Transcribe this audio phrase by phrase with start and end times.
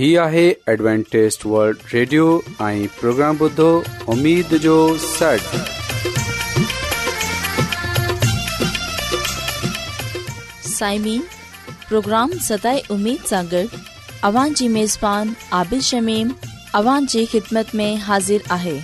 [0.00, 0.42] هي آهي
[0.80, 2.26] Adventist World Radio
[2.66, 3.64] ۽ programme بدھو
[4.12, 5.56] اميد جو سٽ
[10.68, 11.20] سائمين
[11.88, 13.76] پروگرام ستاي اميد سانگر
[14.30, 16.32] اوان جي ميزبان عادل شميم
[16.80, 18.74] اوان جي خدمت ۾ حاضر آهي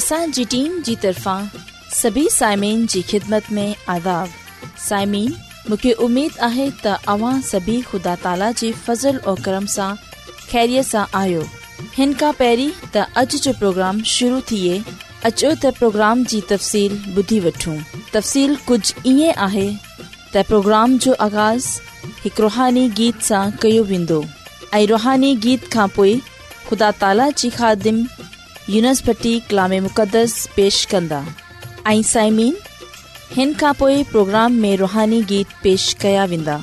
[0.00, 1.52] اسان جي ٽيم جي طرفان
[2.00, 3.66] سڀي سائمين جي خدمت ۾
[3.98, 4.40] آداب
[4.88, 5.30] سائمين
[5.68, 6.70] مون کي اميد آهي
[7.18, 10.04] اوان سڀي خدا تالا جي فضل ۽ کرم سان
[10.50, 11.42] ख़ैरीअ सां आहियो
[11.96, 12.32] हिन खां
[12.92, 14.78] تا اج جو जो प्रोग्राम शुरू थिए
[15.26, 17.76] अचो त प्रोग्राम जी तफ़सील ॿुधी वठूं
[18.14, 19.78] तफ़सील कुझु ईअं
[20.48, 21.66] پروگرام جو जो आगाज़
[22.24, 24.20] हिकु रुहानी गीत सां कयो वेंदो
[24.92, 26.20] रुहानी गीत खां خدا
[26.68, 28.06] ख़ुदा ताला خادم ख़ादिम
[28.74, 31.24] यूनिसभी कलाम मुक़दस पेश कंदा
[34.12, 36.62] प्रोग्राम में रुहानी गीत पेश कया वेंदा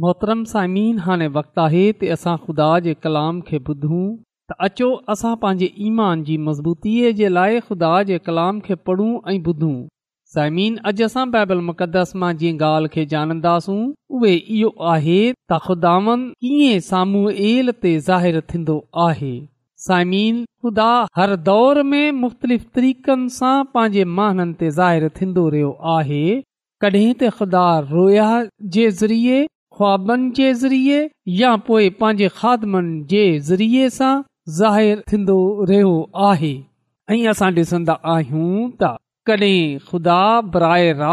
[0.00, 4.02] मोहतरम साइमीन हाणे वक़्तु आहे त असां ख़ुदा जे कलाम खे ॿुधूं
[4.50, 9.38] त अचो असां पंहिंजे ईमान जी मज़बूतीअ जे लाइ खुदा जे कलाम खे पढ़ूं ऐं
[9.52, 9.72] ॿुधूं
[10.34, 13.80] साइमीन अॼु असां बाइबल मुक़दस मां जंहिं ॻाल्हि खे ॼाणंदासूं
[14.20, 15.18] उहे इहो आहे
[15.52, 17.34] त ख़ुदानि साम्हूं
[18.12, 18.78] ज़ाहिरु थींदो
[19.08, 19.32] आहे
[19.88, 20.88] साइमिन ख़ुदा
[21.22, 26.24] हर दौर में मुख़्तलिफ़ तरीक़नि सां पंहिंजे महाननि ते ज़ाहिरु थींदो रहियो आहे
[26.86, 28.32] कॾहिं त ख़ुदा रोया
[28.78, 29.46] जे ज़रिए
[29.78, 30.96] ख़्वाबनि जे ज़रिए
[31.40, 34.70] या पोइ पंहिंजे ख़े ज़रिए सां
[37.14, 38.48] ऐं असां ॾिसंदा आहियूं
[38.80, 38.88] त
[39.30, 39.60] कॾहिं
[39.90, 40.16] ख़ुदा
[40.56, 41.12] बराए रा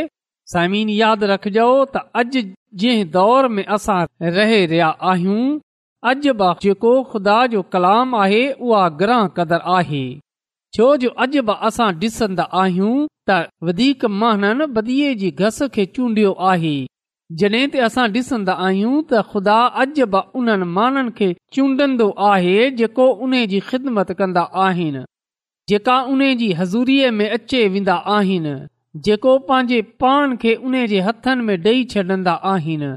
[0.52, 2.40] समीन यादि रखजो त अॼु
[2.82, 3.96] जंहिं दौर में असां
[4.36, 5.48] रहे रहिया आहियूं
[6.12, 10.00] अॼु बि जेको ख़ुदा जो कलाम आहे उहा ग्रह क़दुरु आहे
[10.76, 12.92] छो जो अॼु बि असां डि॒संदा आहियूं
[13.30, 13.38] त
[13.70, 14.06] वधीक
[14.78, 16.72] बदीअ जी घस खे चूंडियो आहे
[17.42, 23.10] जड॒हिं त असां डि॒संदा आहियूं त ख़ुदा अॼु बि उन्हनि माननि खे चूंडन्दो आहे जेको
[23.28, 25.04] उन जी ख़िदमत कंदा आहिनि
[25.74, 28.00] जेका उन जी हज़ूरीअ में अचे वेंदा
[28.96, 32.92] जेको पंहिंजे पान खे उन जे हथनि में ॾेई छॾंदा आहिनि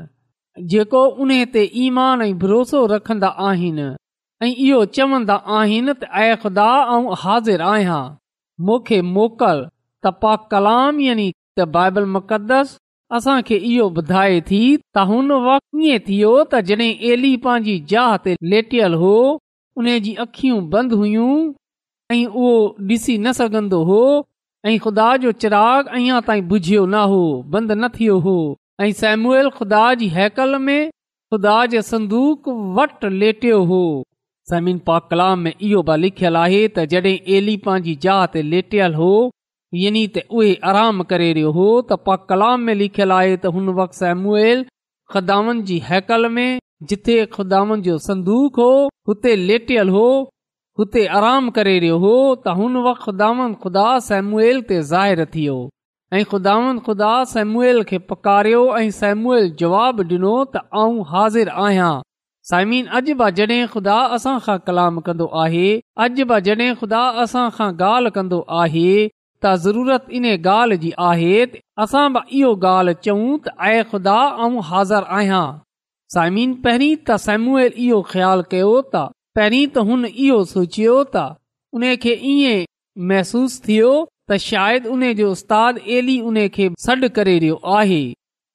[0.72, 3.88] जेको उन ते ईमान ऐं भरोसो रखन्दा आहिनि
[4.44, 8.00] ऐं इहो चवंदा आहिनि त ऐक़ ऐं हाज़िर आहियां
[8.70, 9.66] मूंखे मोकल
[10.04, 11.28] त पा कलाम यानी
[11.60, 12.78] त बाइबल मुक़द्दस
[13.20, 14.64] असांखे इहो ॿुधाए थी
[14.96, 19.14] त हुन वक़्तु ईअं थियो त जॾहिं एली पंहिंजी जाह ते लेटियल हो
[19.82, 21.36] उन जी अखियूं बंदि हुइयूं
[22.18, 22.54] ऐं उहो
[22.94, 24.04] ॾिसी न सघंदो हो
[24.66, 27.22] ऐं खुदा जो चिराग अञा न हो
[27.54, 28.36] बंदि न थियो हो
[28.82, 30.90] ऐं सेमुएल खुदा जी हैकल में
[31.34, 31.58] ख़ुदा
[31.90, 32.48] संदूक
[32.80, 33.82] वटि लेटियो हो
[35.12, 35.46] कलाम
[36.04, 39.10] लिखियलु आहे तॾहिं एली पंहिंजी जहा ते लेटियल हो
[39.84, 43.70] यानी त उहो आराम करे रहियो हो त पाक कलाम में लिखियलु आहे त हुन
[43.80, 44.66] वक़्तु सेमूअल
[45.16, 46.48] खुदान जी हैकल में
[46.92, 48.72] जिथे खुदावन जो संदूक हो
[49.08, 50.06] हुते लेटियल हो
[50.82, 55.58] हुते आराम करे रहियो हो त हुन वक़्तु ख़ुदा सेमूल ते ज़ाहिरु थियो
[56.14, 56.22] ऐं
[56.86, 61.92] ख़ुदा सेमूल खे पकारियो ऐं सेमूल जवाबु ॾिनो त आऊं हाज़िर आहियां
[62.54, 65.64] सायमन अॼु बि जॾहिं ख़ुदा असां खां कलाम कंदो आहे
[66.08, 71.40] अॼु बि जॾहिं ख़ुदा असां खां ॻाल्हि कंदो आहे त ज़रूरत इन ॻाल्हि जी आहे
[71.90, 74.20] असां बि इहो ॻाल्हि चऊं त ऐं ख़ुदा
[74.50, 75.46] ऐं हाज़िर आहियां
[76.20, 79.08] साइमिन पहिरीं त सेमुएल इहो ख़्यालु कयो त
[79.38, 81.22] पहिरीं त हुन इहो सोचियो त
[81.78, 82.64] उन खे ईअं
[83.12, 83.92] महसूस थियो
[84.32, 88.00] त शायदि उन जो उस्ताद एली उन खे सॾु करे रहियो आहे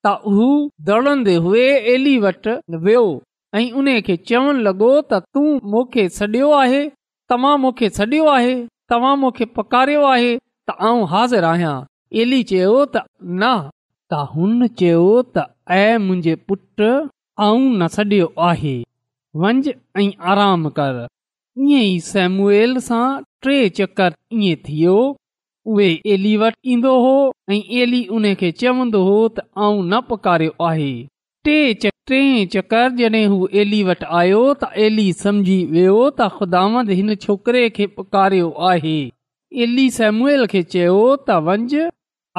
[0.08, 0.48] त हू
[0.90, 2.56] दौड़े हुए एली वटि
[2.88, 3.04] वियो
[3.60, 5.44] ऐं उन खे चवण लॻो त तूं
[5.76, 6.82] मूंखे सॾियो आहे
[7.34, 8.52] तव्हां मूंखे सॾियो आहे
[8.94, 10.34] तव्हां मूंखे पकारियो आहे
[10.70, 11.74] त आऊं हाज़िर आहियां
[12.24, 13.04] एली चयो त
[13.44, 13.54] न
[14.12, 15.06] त हुन चयो
[15.36, 15.46] त
[15.78, 16.90] ऐं मुंहिंजे पुटु
[17.48, 18.74] आऊं न सॾियो आहे
[19.42, 20.98] वंजि ऐं आराम कर
[21.60, 23.00] ईअं ई सेमुएल सां
[23.46, 24.94] टे चकर ईअं थियो
[25.72, 27.14] उहे एली वटि ईंदो हो
[27.54, 30.90] ऐं एली उन खे चवंदो हो त आऊं न पकारियो आहे
[31.48, 31.56] टे
[32.10, 32.20] टे
[32.54, 37.88] चकर जॾहिं हू एली वटि आयो त एली समझी वियो त ख़ुदांद हिन छोकिरे खे
[38.24, 38.96] आहे
[39.66, 41.84] एली सेमुएल खे चयो त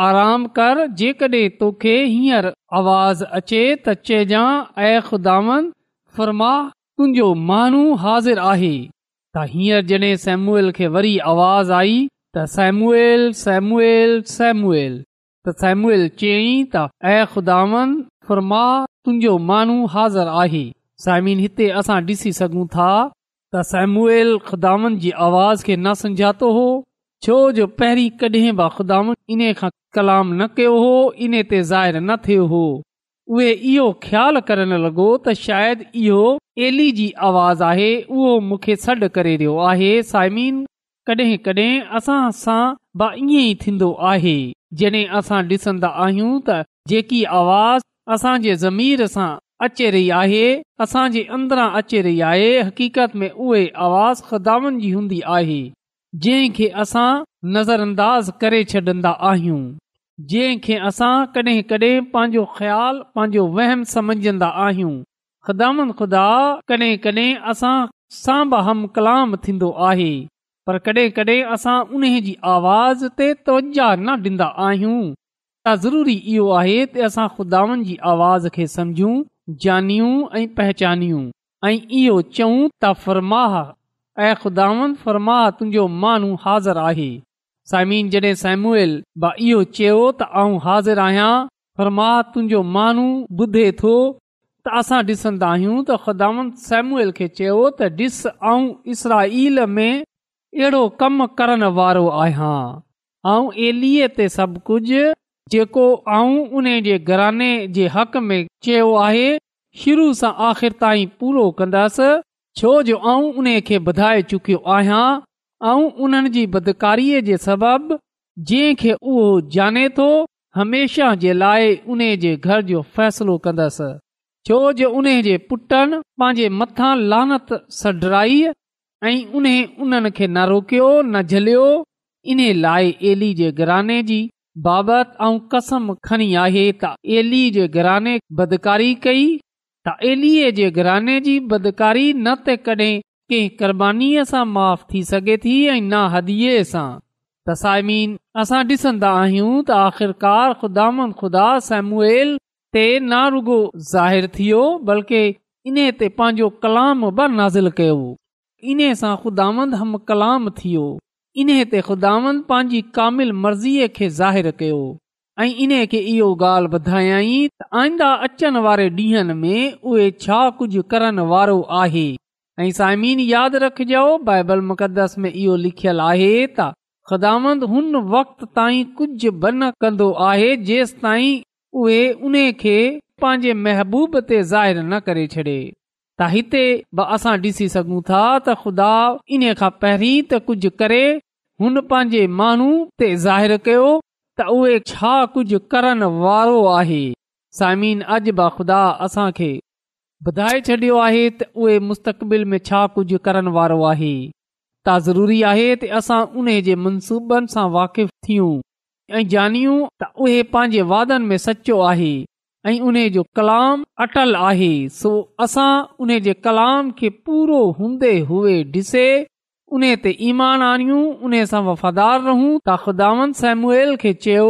[0.07, 2.49] आराम कर जेकॾहिं तोखे हींअर
[2.81, 3.95] आवाज़ अचे त
[4.87, 5.71] ऐं ख़ुदांद
[6.99, 8.69] तुंहिंजो मानू हाज़िर आहे
[9.35, 11.91] त हीअंर जॾहिं सेमूल खे वरी आवाज़ आई
[12.35, 14.95] त सेमुएल सेमुएल सेमुएल
[15.47, 16.85] त सेमुएल चयईं त
[17.33, 17.93] ख़ुदावन
[18.27, 18.63] फुरमा
[19.05, 20.63] तुंहिंजो मानू हाज़िर आहे
[21.05, 22.89] सायमिन हिते असां ॾिसी सघूं था
[23.55, 26.67] त सेमुएल ख़ुदावन जी आवाज़ खे न समझातो हो
[27.27, 30.93] छो जो पहिरीं कॾहिं बि खुदान इन खां कलाम न कयो हो
[31.27, 32.65] इन ते ज़ाहिर न थियो हो
[33.35, 36.19] उहे इहो ख़्यालु करण लॻो त शायदि इहो
[36.67, 40.61] एली जी आवाज़ आहे उहो मूंखे सॾु करे रहियो आहे साइमीन
[41.09, 42.61] कड॒हिं कडहिं असां सां
[43.07, 44.37] ईअं ई थींदो आहे
[44.81, 46.57] जड॒हिं असां डि॒सन्दा आहियूं त
[46.93, 47.83] जेकी आवाज़
[48.17, 49.29] असांजे ज़मीर सां
[49.67, 50.45] अचे रही आहे
[50.87, 51.05] असां
[51.39, 55.61] अंदरां अचे रही आहे हक़ीक़त में उहे आवाज़ ख़दान जी हूंदी आहे
[56.27, 57.09] जंहिं खे असां
[57.57, 57.83] नज़र
[58.45, 59.61] करे छॾंदा आहियूं
[60.25, 64.93] जंहिंखे असां कॾहिं कडहिं पंहिंजो ख़्यालु पंहिंजो वहम समझंदा आहियूं
[65.47, 66.23] ख़ुदावन ख़ुदा
[66.71, 67.73] कॾहिं कडहिं असां
[68.21, 70.07] सां बि हम कलाम थींदो आहे
[70.69, 76.75] पर कॾहिं कॾहिं असां उन जी आवाज़ ते तवंजाहु न ॾींदा आहियूं ज़रूरी इहो आहे
[76.79, 79.13] त असां ख़ुदावन जी आवाज़ खे सम्झूं
[79.67, 81.21] जानियूं ऐं पहचानियूं
[81.71, 83.73] ऐं इहो चऊं त
[84.25, 87.09] ऐं ख़ुदावन फरमाह तुंहिंजो माण्हू हाज़िर आहे
[87.71, 88.81] साइमीन जड॒ सेमूल
[89.23, 91.31] इहो चयो त आऊं हाज़िर आहियां
[91.79, 93.07] पर मां तुंहिंजो मानू
[93.45, 93.91] ॿुधे थो
[94.67, 96.29] त असां डि॒संदा आहियूं त ख़ुदा
[96.67, 98.19] सेमूल खे चयो त ॾिस
[98.53, 105.03] ऐं इसराईल में अहिड़ो कमु करण वारो आहियां ऐं कुझु
[105.55, 105.87] जेको
[106.21, 109.29] उन जे घराने जे हक़ में चयो आहे
[109.83, 112.09] शुरू सां आख़िर ताईं पूरो कंदसि
[112.61, 113.87] छो जो आऊं उन खे
[114.29, 115.05] चुकियो आहियां
[115.65, 117.95] ऐं उन्हनि जी बदकारीअ जे सबबि
[118.49, 119.23] जंहिंखे उहो
[119.55, 120.05] ॼाणे थो
[120.55, 123.87] हमेशह जे लाइ उन जे घर जो फ़ैसलो कंदसि
[124.47, 127.47] छो जो उन जे पुटनि पंहिंजे मथां लानत
[127.79, 128.41] सडराई
[129.05, 129.45] ऐं उन
[129.83, 131.65] उन्हनि खे न रोकियो न झलियो
[132.33, 134.19] इन लाइ एली जे घराने जी
[134.69, 139.27] बाबति ऐं कसम खणी आहे त एल जे घराने बदकारी कई
[139.87, 142.97] त एलीअ जे घराने जी बदकारी न त कॾहिं
[143.33, 146.35] कंहिंबानीअ सां माफ़ थी सघे थी ऐं ना हदी
[146.67, 146.83] सां
[147.47, 147.55] त
[148.43, 150.85] असां डि॒संदा आहियूं त आख़िरकार ख़ुदा
[151.23, 152.29] ख़ुदा सेमुएल
[152.77, 153.57] ते ना रुगो
[153.89, 155.23] ज़ाहिर थियो बल्कि
[155.71, 157.97] इन ते पंहिंजो कलाम बर नाज़िल कयो
[158.73, 160.85] इन इन्हे ख़ुदांद हम कलाम थियो
[161.43, 164.79] इन ते ख़ुदांद पंहिंजी कामिल मर्ज़ीअ खे ज़ाहिर कयो
[165.39, 170.83] ऐं इन खे इहो ॻाल्हि ॿुधायई त आईंदा अचनि वारे ॾींहनि में उहे छा कुझु
[170.95, 172.07] करण वारो आहे
[172.59, 176.73] ऐं साइमीन यादि रखजो बाइबल मुक़दस में इहो लिखियल आहे त
[177.09, 181.41] ख़ुदांद हुन वक़्त ताईं कुझु बन कंदो आहे जेसि ताईं
[181.83, 181.99] उहे
[182.29, 182.73] उन खे
[183.25, 186.63] पंहिंजे महबूब ते ज़ाहिर न करे छॾे त हिते
[187.05, 188.89] असां ॾिसी सघूं था त ख़ुदा
[189.37, 191.01] इन खां पहिरीं त कुझु करे
[191.65, 192.71] हुन पंहिंजे माण्हू
[193.03, 193.85] ते ज़ाहिर कयो
[194.39, 197.01] त उहे छा कुझु करण वारो आहे
[197.61, 199.53] साइमिन अॼ ब खुदा असांखे
[200.25, 204.13] ॿुधाए छॾियो आहे त उहे मुस्तक़बिल में छा कुझु करण वारो आहे
[204.87, 208.53] त ज़रूरी आहे त असां उन जे मनसूबनि सां واقف थियूं
[209.17, 212.09] ऐं जानियूं त उहे पंहिंजे वादनि में सचो आहे
[212.71, 214.71] ऐं उन जो कलाम अटल आहे
[215.01, 215.11] सो
[215.47, 215.69] असां
[216.05, 219.05] उन जे कलाम खे पूरो हूंदे हुए ॾिसे
[219.77, 224.49] उन ते ईमान आणियूं उने सां वफ़ादार रहूं त सैमुएल खे चयो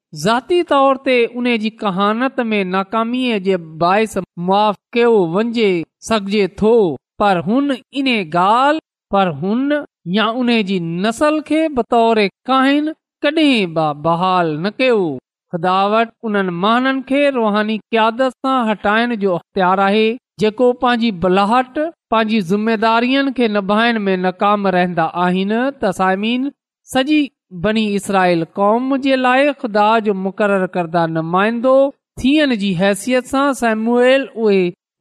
[0.19, 4.15] ज़ाती तौर ते उन जी कहानत में नाकामीअ जे बस
[4.47, 5.67] माफ़ कयो वञे
[6.07, 6.71] सघिजे थो
[7.23, 8.79] पर हुन इन ॻाल्हि
[9.15, 9.77] पर हुन
[10.17, 12.91] या उन जी नसल खे बतौर काहिन
[13.25, 14.99] कॾहिं बि बहाल न कयो
[15.51, 20.05] खुदावत उन्हनि महाननि खे रुहानी कयादत सां हटाइण जो अख़्तियार आहे
[20.39, 21.77] जेको पंहिंजी बलाहट
[22.15, 26.51] पंहिंजी ज़िमेदारियुनि खे निभाइण में नाकाम रहंदा आहिनि त साइमीन
[26.95, 27.19] सॼी
[27.63, 31.71] बनी इसराइल क़ौम जे लाइ ख़ुदा जो मुक़ररु करदा नुमाइंदो
[32.23, 34.21] थियण जी हैसियत सां सेमुएल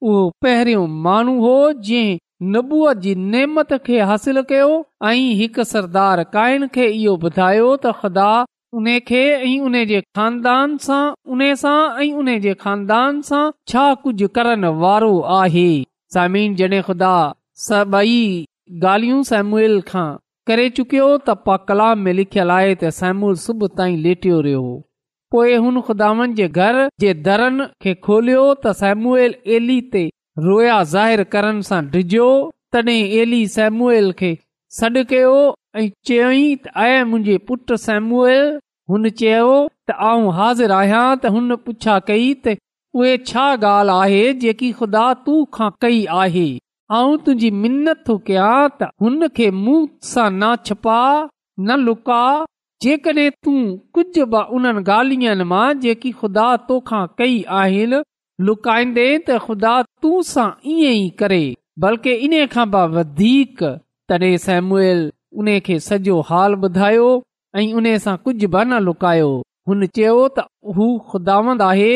[0.04, 1.52] पहिरियों माण्हू हो
[2.52, 4.70] नबूअ जी नेमत खे हासिल कयो
[5.06, 5.24] ऐं
[7.12, 8.30] ॿुधायो तुदा
[9.02, 12.34] जे ख़ानदान
[13.30, 15.68] सां छा कुझु करण वारो आहे
[16.14, 17.14] सामीन जने ख़ुदा
[20.50, 24.62] करे चुकियो त पा कलाम में लिखयलु आहे त सैमूल सुबुह ताईं लेटियो रहियो
[25.34, 30.02] पोइ हुन ख़ुदानि जे घर जे दरनि खे खोलियो त सैमूएल एली ते
[30.46, 32.26] रोया ज़ाहिर करण सां डिॼियो
[32.76, 34.30] तड॒हिं एली सैमूएल खे
[34.78, 35.30] सॾु कयो
[35.82, 39.52] ऐं चयई त आए मुंहिंजे पुटु हुन चयो
[39.92, 42.56] त हाज़िर आहियां त हुन पुछा कई त
[43.02, 43.46] उहे छा
[43.98, 46.48] आहे जेकी ख़ुदा तूं खां कई आहे
[46.98, 49.74] आऊं तुंहिंजी मिनत थो कयां त हुन खे मूं
[50.12, 52.22] सां न छिपा न लुका
[52.86, 53.58] जेकॾहिं तूं
[53.96, 57.84] कुझु बि उन्हनि ॻाल्हियुनि मां जेकी ख़ुदा तोखा कई आहे
[58.48, 59.74] लुकाइंदे त ख़ुदा
[60.06, 61.36] तूं सां ईअं ई कर
[61.86, 63.66] बल्कि इन खां बि वधीक
[64.14, 65.06] तॾहिं सेमुएल
[65.44, 67.08] उन खे सॼो हाल ॿुधायो
[67.60, 69.30] ऐं उन सां कुझु बि न लुकायो
[69.70, 70.50] हुन चयो त
[70.80, 71.92] हू ख़ुदावंद आहे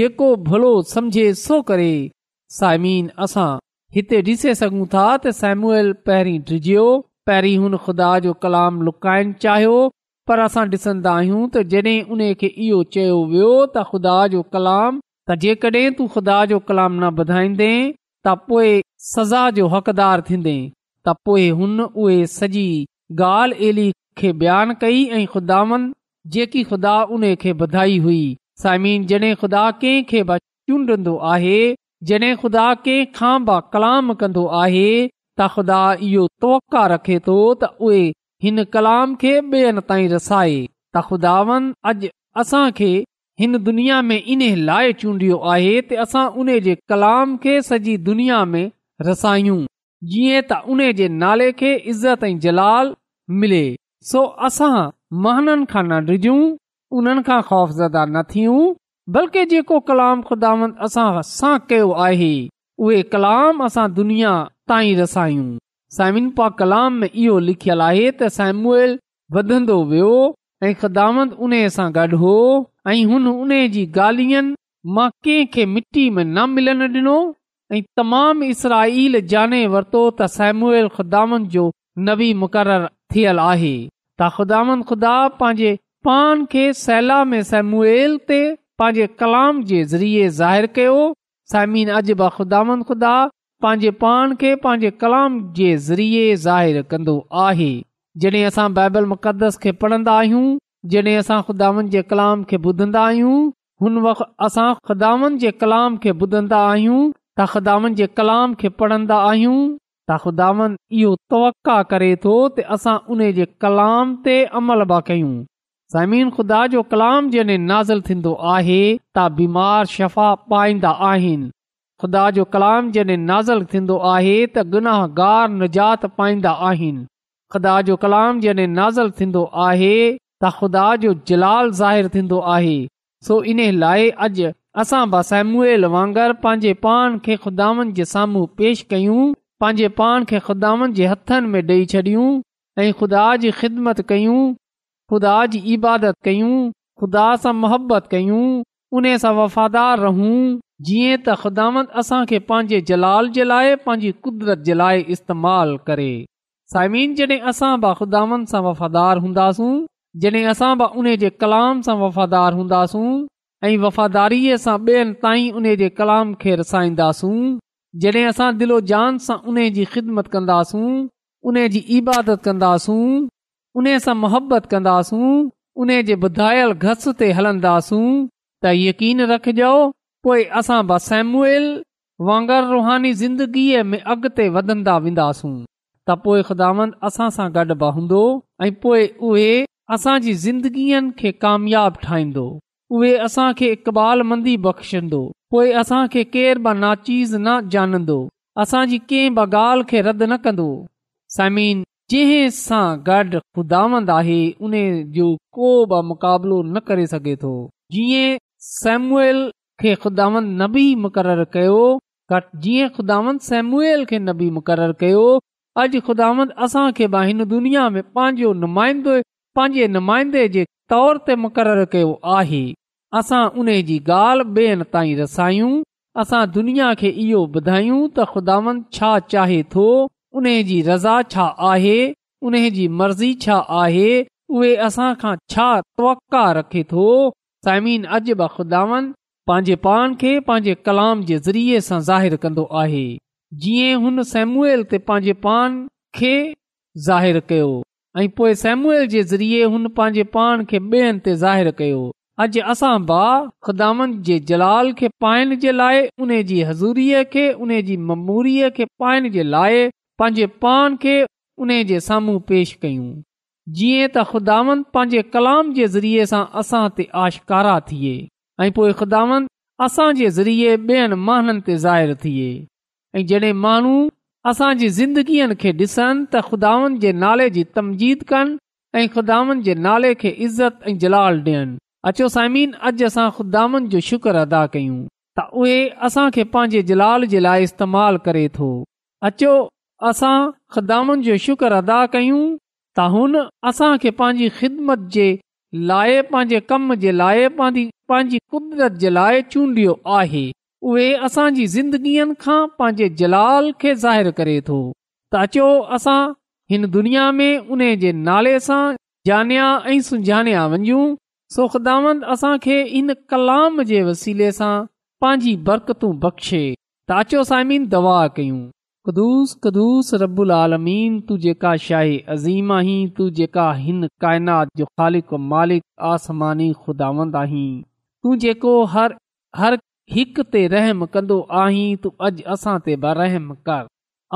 [0.00, 1.92] जेको भलो समझे सो करे
[2.60, 3.08] साइमीन
[3.94, 6.82] हिते ॾिसी सघूं था त सैमुएल पहिरीं डिजियो
[7.28, 9.72] पहिरीं हुन ख़ुदा जो कलाम लुकाइणु चाहियो
[10.30, 15.00] पर असां ॾिसंदा आहियूं त जॾहिं उन खे इहो चयो वियो त ख़ुदा जो कलाम
[15.00, 18.70] त जेकॾहिं तू ख़ुदा जो कलाम न ॿधाईंदे त पोइ
[19.10, 20.54] सज़ा जो हक़दार थींदे
[21.08, 22.64] त पोएं हुन उहे सॼी
[23.28, 23.86] ॻाल्हि एली
[24.22, 25.92] खे बयानु कई ऐं खुदावन्द
[26.38, 27.54] जेकी ख़ुदा उन खे
[28.08, 28.20] हुई
[28.66, 31.56] साइमीन जॾहिं ख़ुदा कंहिंखे चूंडन्दो आहे
[32.08, 36.58] जॾहिं ख़ुदा कंहिं खां बि कलाम कंदो आहे त ख़ुदा इहो
[36.92, 38.00] रखे थो त उहे
[38.46, 40.56] हिन कलाम खे ॿियनि ताईं रसाए
[40.94, 42.08] त ख़ुदावन अॼु
[42.42, 42.88] असां खे
[43.42, 48.40] हिन दुनिया में इन लाइ चूंडियो आहे त असां उन जे कलाम खे सॼी दुनिया
[48.54, 48.64] में
[49.10, 49.60] रसायूं
[50.14, 52.92] जीअं त उन जे नाले खे इज़त ऐं जलाल
[53.44, 53.64] मिले
[54.12, 54.74] सो असां
[55.28, 56.40] महननि खां न डिझूं
[56.98, 58.62] उन्हनि खां ख़ौफ़ज़दा न थियूं
[59.10, 62.28] बल्कि जेको कलाम ख़ुदांद असां सां कयो आहे
[62.88, 64.34] उहे कलाम असां दुनिया
[66.36, 68.94] पा कलाम में इहो लिखियल आहे त सेमुएल
[69.38, 70.12] वियो
[70.62, 71.06] ऐं ख़ुदा
[73.74, 74.54] जी गालियनि
[74.98, 77.18] मां कंहिंखे मिटी में न मिलनि ॾिनो
[77.76, 81.68] ऐं तमामु इसराईल जाने वरतो त सेमुएल ख़ुदांद जो
[82.10, 85.76] नवी मुक़रर थियल आहे त ख़ुदांद ख़ुदा पंहिंजे
[86.10, 88.40] पान खे सैला में सेमुएल ते
[88.82, 90.94] पंहिंजे कलाम जे ज़रिए ज़ाहिर कयो
[91.50, 93.10] साइमिन अज बि ख़ुदा ख़ुदा
[93.64, 97.68] पंहिंजे पाण खे पंहिंजे कलाम जे ज़रिए ज़ाहिर कंदो आहे
[98.24, 100.48] जॾहिं असां बाइबल मुक़दस खे पढ़ंदा आहियूं
[100.94, 103.36] जॾहिं असां खुदा जे कलाम खे ॿुधंदा आहियूं
[103.86, 109.20] हुन वक़्त असां ख़ुदावन जे कलाम खे ॿुधंदा आहियूं त ख़ुदान जे कलाम खे पढ़ंदा
[109.30, 110.50] आहियूं त ख़ुदा
[111.02, 115.32] इहो तवक करे थो त असां उन जे कलाम ते अमल कयूं
[115.94, 118.76] ज़मीन ख़ुदा जो कलाम जॾहिं नाज़िल थींदो आहे
[119.16, 121.48] त बीमार शफ़ा पाईंदा आहिनि
[122.04, 127.04] ख़ुदा जो कलाम जॾहिं नाज़िल थींदो आहे त गुनाहगार निजात पाईंदा आहिनि
[127.56, 132.76] ख़ुदा जो कलाम जॾहिं नाज़िल थींदो आहे त ख़ुदा जो जलाल ज़ाहिर थींदो आहे
[133.28, 134.50] सो इन लाइ अॼु
[134.84, 139.20] असां बसल वांगुरु पंहिंजे पाण खे ख़ुदा वन जे साम्हूं पेश कयूं
[139.64, 142.30] पंहिंजे पाण खे ख़ुदानि जे हथनि में ॾेई छॾियूं
[142.84, 144.38] ऐं ख़ुदा जी ख़िदमत कयूं
[145.12, 146.58] ख़ुदा जी इबादत कयूं
[147.00, 148.44] ख़ुदा सां मुहबत कयूं
[148.98, 150.36] उन सां वफ़ादार रहूं
[150.88, 156.06] जीअं त ख़ुदात असांखे पंहिंजे जलाल जे लाइ पंहिंजी क़ुदरत जे लाइ इस्तेमालु करे
[156.76, 159.74] साइमिन जॾहिं असां बि ख़ुदानि सां वफ़ादार हूंदासूं
[160.24, 163.06] जॾहिं असां ब उन जे कलाम सां वफ़ादार हूंदासूं
[163.64, 167.36] ऐं वफ़ादारीअ सां ॿियनि ताईं उन जे कलाम खे रसाईंदासूं
[168.06, 170.86] जॾहिं असां दिलो जान सां उन जी ख़िदमत कंदासूं
[171.52, 173.04] उन जी इबादत कंदासूं
[173.80, 175.28] उन सां मुहबत कंदासूं
[175.82, 178.06] उन जे ॿुधायल घस ते हलंदासूं
[178.64, 179.70] त यकीन रखिजो
[180.26, 181.60] पोइ असां बसल
[182.30, 185.54] वांगर रुहानी ज़िंदगीअ में अॻिते वधंदा वेंदासूं
[186.08, 188.20] त पोइ ख़ुदामंद असां सां गॾु बि हूंदो
[188.66, 189.48] ऐं पोइ उहे
[189.96, 192.44] असांजी ज़िंदगीअ खे कामियाब ठाहींदो
[192.98, 195.22] उहे असां खे इक़मंदी बख़्शंदो
[195.56, 198.20] पोइ असांखे केर बि नाचीज़ न जानंदो
[198.66, 200.70] असांजी कंहिं बि ॻाल्हि खे रद्द न कंदो
[202.12, 204.72] जंहिं सां गॾु ख़ुदांद आहे उन
[205.12, 205.26] जो
[205.58, 207.52] को बि मुक़ाबिलो न करे सघे थो
[207.96, 209.38] जीअं सेमूअल
[209.82, 211.78] खे ख़ुदांद नबी बि मुक़ररु कयो
[212.66, 215.22] जीअं ख़ुदांद सेमुएल खे न बि मुक़ररु कयो
[215.84, 219.16] अॼु ख़ुदांद असांखे बि हिन दुनिया में पंहिंजो नुमाइंदे
[219.60, 222.62] पंहिंजे नुमाइंदे जे तौर ते मुक़ररु कयो आहे
[223.22, 225.72] असां उन जी ॻाल्हि ॿियनि ताईं रसायूं
[226.24, 229.88] असां दुनिया खे इहो ॿुधायूं त छा चाहे थो
[230.34, 231.96] उन जी रज़ा छा आहे
[232.50, 234.12] उन जी मर्ज़ी छा आहे
[234.58, 235.66] उहे असांखां छा
[236.00, 237.06] तवका रखे थो
[237.68, 239.10] साइम अॼु ब ख़ुदावन
[239.50, 243.02] पंहिंजे पान खे पंहिंजे कलाम जे ज़रिए सां ज़ाहिरु कंदो आहे
[243.64, 245.76] जीअं हुन सेमूअल ते पंहिंजे पान
[246.20, 246.34] खे
[247.06, 247.68] ज़ाहिरु कयो
[248.22, 252.02] ऐं पोइ सेमुएल जे ज़रिए हुन पंहिंजे पान खे ॿे हंधि कयो
[252.46, 253.22] अॼु असां बा
[253.66, 258.84] ख़ुदान जे जलाल खे पाइण जे लाइ उन जी हज़ूरीअ खे उन जी ममूरीअ खे
[259.04, 259.86] पाइण जे लाइ
[260.22, 261.14] पंहिंजे पान खे
[261.64, 263.06] उन जे साम्हूं पेश कयूं
[263.78, 268.12] जीअं त ख़ुदावन पंहिंजे कलाम जे ज़रिए सां असां ते आशकारा थिए
[268.60, 269.48] ऐं पोइ ख़ुदावंद
[269.86, 270.06] असां
[270.36, 272.48] ज़रिए ॿियनि महननि ते ज़ाहिरु थिए
[273.18, 273.96] ऐं जॾहिं माण्हू
[274.52, 278.56] असांजी ज़िंदगीअ खे ॾिसनि त ख़ुदावन जे नाले जी तमजीद कनि
[279.02, 281.78] ऐं ख़ुदावन जे नाले खे इज़त ऐं जलाल ॾियनि
[282.12, 285.02] अचो साइमिन अॼु असां ख़ुदावन जो शुक्र अदा कयूं
[285.40, 285.76] त उहे
[286.10, 288.72] असां पंहिंजे जलाल जे लाइ इस्तेमाल करे थो
[289.32, 289.52] अचो
[290.10, 290.38] असां
[290.76, 292.38] ख़्दान जो शुक्र अदा कयूं
[292.98, 293.34] ता हुन
[293.70, 295.26] असां खे पंहिंजी ख़िदमत जे
[295.90, 300.42] लाइ पंहिंजे कम जे लाइ पंहिंजी पंहिंजी कुदरत जे लाइ चूंडियो आहे
[300.92, 304.80] उहे असांजी ज़िंदगीअ खां पंहिंजे जलाल खे ज़ाहिर करे थो
[305.44, 306.18] अचो असां
[306.74, 308.80] हिन दुनिया में उन जे नाले सां
[309.30, 311.04] जानिया ऐं सुञाणिया वञूं
[311.58, 312.76] सो ख़ुदान असां खे
[313.34, 314.74] कलाम जे वसीले सां
[315.26, 316.64] पंहिंजी बरकतूं बख़्शे
[317.22, 318.60] अचो साइमिन दवा कयूं
[319.08, 325.32] कदुूस कदुस रबु आलमीन तूं जेका शाही अज़ीम आहीं तू जेका हिन काइनात जो ख़ालिक
[325.54, 327.64] मालिक आसमानी खुदावंद आहीं
[328.22, 329.16] तू जेको हर
[329.64, 329.78] हर
[330.18, 333.90] हिकु ते रहमु कंदो आहीं तूं अॼु असां ते बरहम कर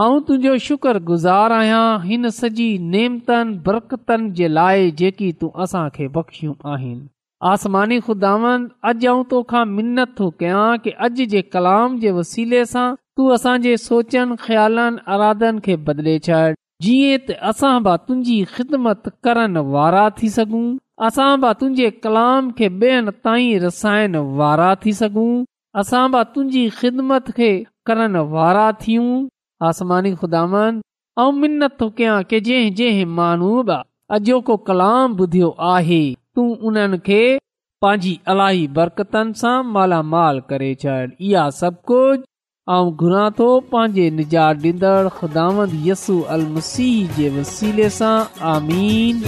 [0.07, 7.05] ऐं तुंहिंजो शुक्रगुज़ार आहियां हिन सॼी नेमतनि बरकतन जे लाइ जेकी तूं असांखे बख़्शियूं आहिनि
[7.45, 12.95] आसमानी ख़ुदांद अॼु جاؤ تو मिनत थो कयां के अॼु जे कलाम जे वसीले सां
[13.17, 16.55] तू असांजे सोचनि ख़्यालनि अराधन खे बदले छॾ
[16.87, 20.63] जीअं त असां बि तुंहिंजी ख़िदमत करण वारा थी सघूं
[21.09, 25.29] असां बा तुंहिंजे कलाम खे ॿियनि ताईं रसाइण वारा थी सघूं
[25.85, 27.53] असां बि तुंहिंजी ख़िदमत खे
[27.91, 29.11] करण वारा थियूं
[29.73, 30.83] आसमानी ख़ुदांद
[31.43, 33.83] मिनत थो कयां कि जंहिं जंहिं माण्हू बि
[34.21, 36.05] अॼोको कलाम ॿुधियो आहे
[36.37, 37.21] तूं उन्हनि खे
[37.85, 40.97] पंहिंजी अलाही बरक़तुनि सां मालामाल करे छॾ
[41.29, 42.27] इहा सभु कुझु
[42.77, 48.13] आऊं घुरां थो पंहिंजे निजात ॾींदड़ ख़ुदाद यसू अल मसीह जे वसीले सां
[48.55, 49.27] आमीन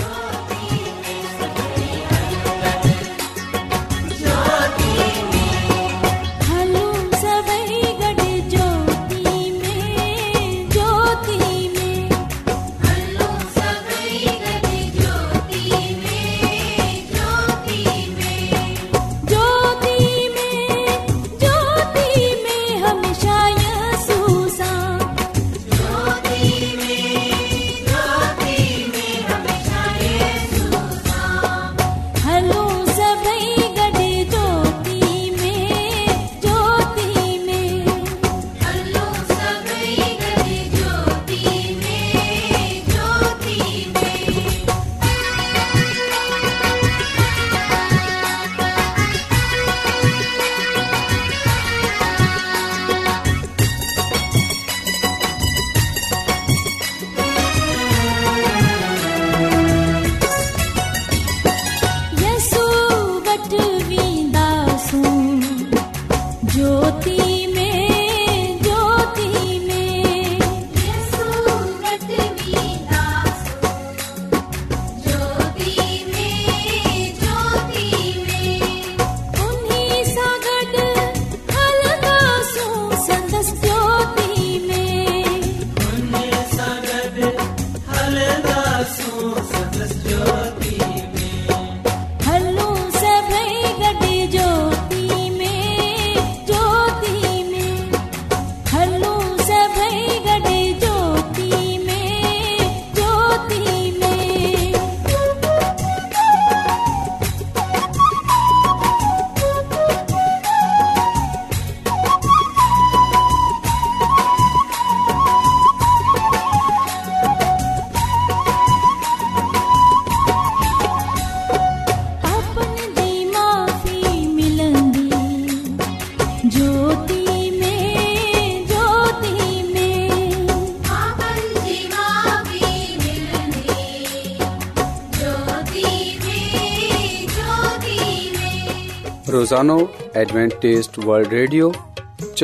[139.48, 139.76] سانو
[140.20, 141.68] ایڈوانٹسٹ ورلڈ ریڈیو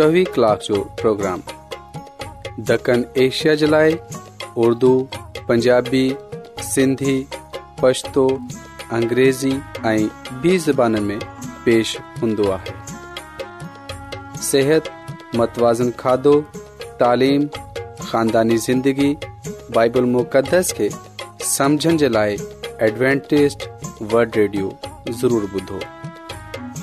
[0.01, 1.41] 24 کلاک جو پروگرام
[2.69, 3.91] دکن ایشیا جلائے
[4.65, 4.93] اردو
[5.47, 6.07] پنجابی
[6.75, 7.17] سندھی
[7.81, 8.27] پشتو
[8.99, 9.53] انګریزی
[9.89, 9.99] ایں
[10.43, 11.19] به زبانن میں
[11.65, 12.75] پیش ہندوا ہے۔
[14.51, 14.89] صحت،
[15.39, 16.41] متوازن کھادو،
[16.99, 17.47] تعلیم،
[18.11, 19.15] خاندانی زندگی،
[19.75, 20.89] بائبل مقدس کے
[21.57, 22.37] سمجھن جلائے
[22.85, 23.69] ایڈوانٹسٹ
[24.13, 24.71] ورلڈ ریڈیو
[25.21, 25.79] ضرور بدو۔